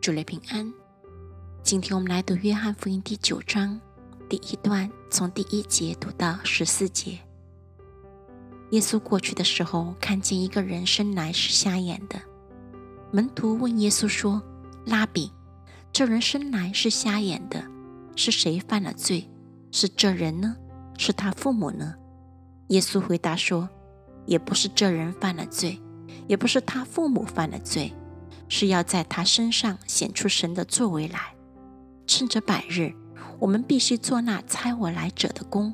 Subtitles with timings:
[0.00, 0.72] 主内平安。
[1.62, 3.78] 今天我们来读约翰福音第九章
[4.30, 7.18] 第一段，从第一节读到十四节。
[8.70, 12.18] 耶稣过去的时候，看见一个人生来是瞎眼的。
[13.12, 14.42] 门徒问耶稣说
[14.86, 15.30] ：“拉比，
[15.92, 17.62] 这人生来是瞎眼的，
[18.16, 19.28] 是谁犯了罪？
[19.70, 20.56] 是这人呢？
[20.96, 21.94] 是他父母呢？”
[22.68, 23.68] 耶稣回答说
[24.24, 25.78] ：“也不是这人犯了罪，
[26.26, 27.92] 也不是他父母犯了罪。”
[28.50, 31.34] 是要在他身上显出神的作为来。
[32.06, 32.92] 趁着百日，
[33.38, 35.72] 我们必须做那猜我来者的工。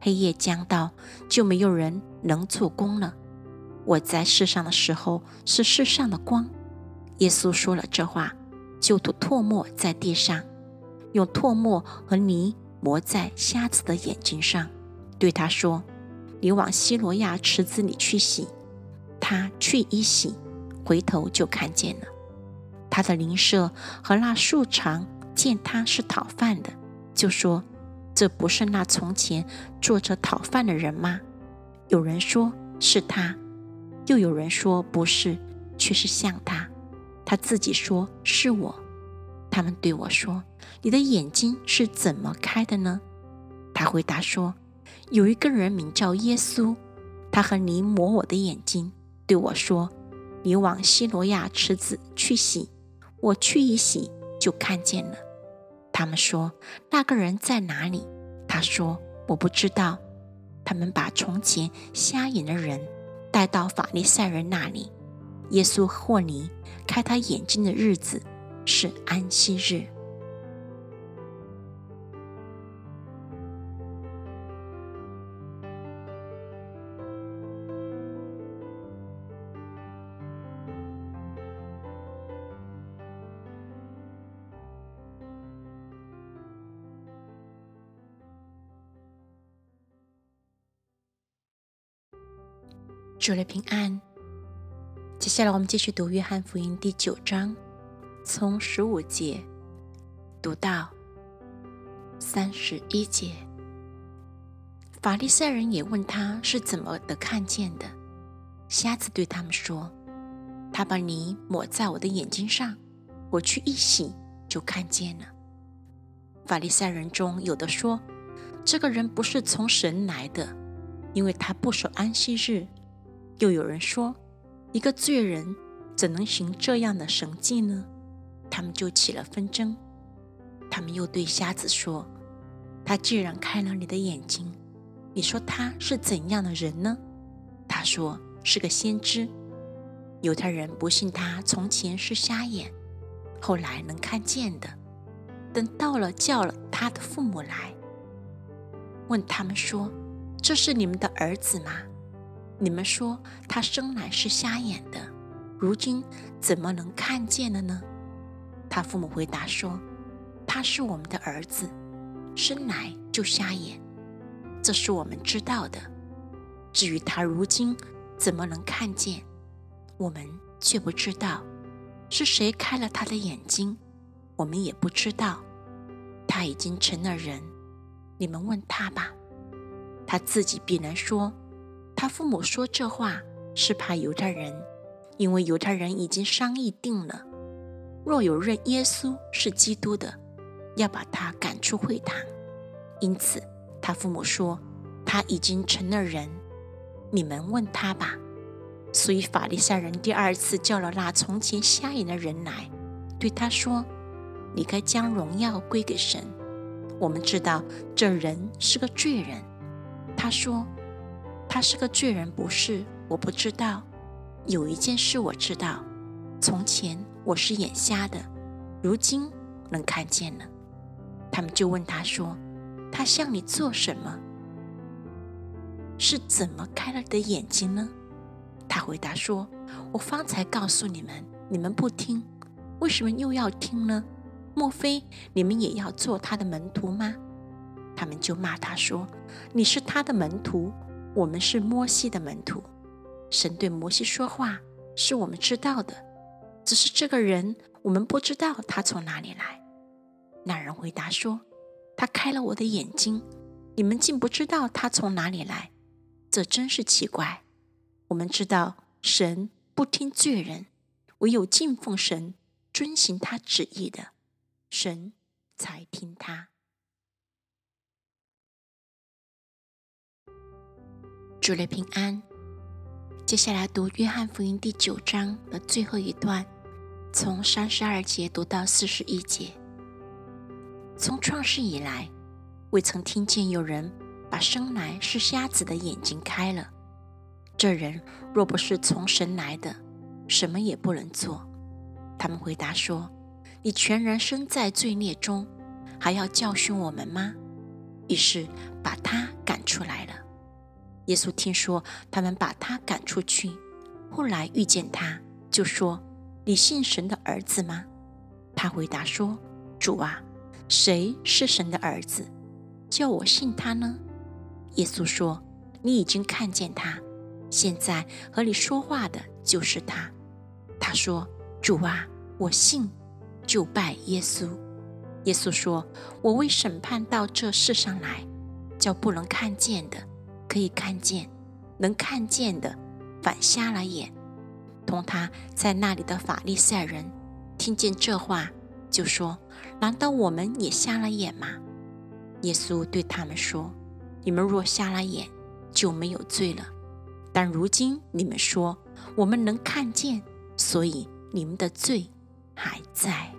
[0.00, 0.90] 黑夜将到，
[1.28, 3.14] 就没有人能做工了。
[3.84, 6.48] 我在世上的时候是世上的光。
[7.18, 8.32] 耶稣说了这话，
[8.80, 10.42] 就吐唾沫在地上，
[11.12, 14.68] 用唾沫和泥抹在瞎子的眼睛上，
[15.18, 15.82] 对他说
[16.40, 18.46] ：“你往西罗亚池子里去洗。”
[19.20, 20.34] 他去一洗，
[20.84, 22.06] 回头就看见了。
[22.94, 26.70] 他的邻舍和那树长见他是讨饭的，
[27.14, 27.64] 就说
[28.14, 29.46] ：“这不是那从前
[29.80, 31.18] 坐着讨饭的人吗？”
[31.88, 33.34] 有人说是他，
[34.08, 35.38] 又有人说不是，
[35.78, 36.68] 却是像他。
[37.24, 38.78] 他自己说是我。
[39.50, 40.44] 他们对我说
[40.82, 43.00] ：“你的眼睛是怎么开的呢？”
[43.72, 44.52] 他回答说
[45.08, 46.76] ：“有一个人名叫耶稣，
[47.30, 48.92] 他和你抹我的眼睛，
[49.26, 49.88] 对我说
[50.44, 52.68] ：‘你往西罗亚池子去洗。’”
[53.22, 55.16] 我去一洗，就看见了。
[55.92, 56.52] 他们说
[56.90, 58.04] ：“那个人在哪里？”
[58.48, 59.96] 他说：“我不知道。”
[60.64, 62.80] 他们把从前瞎眼的人
[63.30, 64.90] 带到法利赛人那里。
[65.50, 66.50] 耶稣和尼
[66.86, 68.20] 开他眼睛的日子
[68.64, 69.86] 是安息日。
[93.22, 94.00] 主了平安。
[95.20, 97.54] 接下来我们继续读约翰福音第九章，
[98.24, 99.40] 从十五节
[100.42, 100.90] 读到
[102.18, 103.32] 三十一节。
[105.00, 107.86] 法利赛人也问他是怎么的看见的。
[108.68, 109.88] 瞎子对他们说
[110.74, 112.76] ：“他把泥抹在我的眼睛上，
[113.30, 114.12] 我去一洗
[114.48, 115.26] 就看见了。”
[116.44, 118.00] 法利赛人中有的说
[118.66, 120.56] ：“这个人不是从神来的，
[121.14, 122.66] 因为他不守安息日。”
[123.42, 124.14] 又有人说，
[124.70, 125.44] 一个罪人
[125.96, 127.84] 怎能行这样的神迹呢？
[128.48, 129.76] 他们就起了纷争。
[130.70, 132.08] 他们又对瞎子说
[132.86, 134.52] ：“他既然开了你的眼睛，
[135.12, 136.96] 你说他是怎样的人呢？”
[137.66, 139.28] 他说：“是个先知。”
[140.22, 142.72] 犹太人不信他从前是瞎眼，
[143.40, 144.68] 后来能看见的。
[145.52, 147.74] 等到了，叫了他的父母来，
[149.08, 149.90] 问他们说
[150.40, 151.72] ：“这是你们的儿子吗？”
[152.58, 155.00] 你们说他生来是瞎眼的，
[155.58, 156.04] 如今
[156.40, 157.82] 怎么能看见了呢？
[158.70, 159.78] 他父母回答说
[160.46, 161.68] ：“他是我们的儿子，
[162.36, 163.80] 生来就瞎眼，
[164.62, 165.78] 这是我们知道的。
[166.72, 167.76] 至于他如今
[168.16, 169.22] 怎么能看见，
[169.98, 170.26] 我们
[170.60, 171.42] 却不知道。
[172.08, 173.76] 是谁开了他的眼睛，
[174.36, 175.40] 我们也不知道。
[176.28, 177.42] 他已经成了人，
[178.18, 179.10] 你们问他吧，
[180.06, 181.32] 他自己必然说。”
[182.02, 183.22] 他父母说这话
[183.54, 184.52] 是怕犹太人，
[185.18, 187.24] 因为犹太人已经商议定了，
[188.04, 190.12] 若有认耶稣是基督的，
[190.76, 192.16] 要把他赶出会堂。
[193.00, 193.40] 因此，
[193.80, 194.58] 他父母说
[195.06, 196.28] 他已经成了人，
[197.12, 198.18] 你们问他吧。
[198.92, 202.68] 所以法利赛人第二次叫了那从前瞎眼的人来，
[203.20, 203.84] 对他说
[204.56, 206.20] ：“你该将荣耀归给神。
[206.98, 207.62] 我们知道
[207.94, 209.40] 这人是个罪人。”
[210.18, 210.66] 他说。
[211.54, 212.82] 他是个罪人，不是？
[213.08, 213.82] 我不知道。
[214.46, 215.84] 有一件事我知道：
[216.40, 218.18] 从前我是眼瞎的，
[218.82, 219.30] 如今
[219.68, 220.46] 能看见了。
[221.30, 222.34] 他们就问他说
[222.90, 224.18] ：“他向你做什么？
[225.98, 227.86] 是怎么开了的眼睛呢？”
[228.66, 229.46] 他回答说
[229.92, 232.24] ：“我方才告诉你们，你们不听，
[232.80, 234.02] 为什么又要听呢？
[234.54, 235.04] 莫非
[235.34, 237.14] 你们也要做他的门徒吗？”
[237.94, 239.06] 他们就骂他说
[239.52, 240.72] ：“你是他的门徒。”
[241.14, 242.62] 我们是摩西的门徒，
[243.30, 244.58] 神对摩西说话
[244.96, 245.94] 是我们知道的，
[246.64, 249.60] 只是这个人我们不知道他从哪里来。
[250.44, 251.40] 那人回答说
[251.96, 253.22] ：“他开了我的眼睛，
[253.76, 255.70] 你们竟不知道他从哪里来，
[256.30, 257.42] 这真是奇怪。
[258.08, 260.66] 我们知道神不听罪人，
[261.18, 262.34] 唯有敬奉神、
[262.72, 264.08] 遵行他旨意的，
[264.70, 265.12] 神
[265.56, 266.48] 才听他。
[271.42, 272.22] 主的平安。
[273.26, 276.46] 接下来读约翰福音第九章的最后一段，
[277.12, 279.48] 从三十二节读到四十一节。
[280.96, 282.08] 从创世以来，
[282.70, 283.92] 未曾听见有人
[284.30, 286.70] 把生来是瞎子的眼睛开了。
[287.56, 288.00] 这人
[288.32, 289.74] 若不是从神来的，
[290.28, 291.44] 什么也不能做。
[292.16, 293.10] 他们回答说
[293.64, 295.44] ：“你全然生在罪孽中，
[295.98, 297.34] 还要教训我们吗？”
[298.08, 298.46] 于是
[298.80, 300.12] 把他赶出来了。
[301.06, 303.50] 耶稣听说他们把他赶出去，
[304.10, 305.18] 后来遇见他，
[305.50, 306.00] 就说
[306.44, 307.84] ：“你信神的儿子吗？”
[308.54, 309.36] 他回答说
[309.80, 310.22] ：“主啊，
[310.68, 312.24] 谁是神的儿子，
[312.88, 313.98] 叫我信他呢？”
[314.76, 315.42] 耶稣说
[315.82, 316.98] ：“你已经看见他，
[317.50, 320.10] 现在和你说话的就是他。”
[320.78, 321.28] 他说
[321.60, 322.06] ：“主啊，
[322.38, 322.88] 我信，
[323.46, 324.48] 就拜耶稣。”
[325.24, 325.86] 耶稣说
[326.22, 328.24] ：“我为审判到这世上来，
[328.78, 329.96] 叫不能看见的。”
[330.52, 331.30] 可以看见，
[331.78, 332.76] 能看见的
[333.22, 334.12] 反瞎了眼。
[334.84, 337.10] 同他在那里的法利赛人
[337.56, 338.50] 听见这话，
[338.90, 339.38] 就说
[339.80, 341.46] ：“难道我们也瞎了眼吗？”
[342.42, 343.72] 耶稣对他们说
[344.24, 345.26] ：“你们若瞎了眼，
[345.72, 346.66] 就没有罪了。
[347.32, 348.76] 但如今你们说
[349.16, 350.20] 我们能看见，
[350.54, 352.10] 所以你们的罪
[352.54, 353.31] 还在。”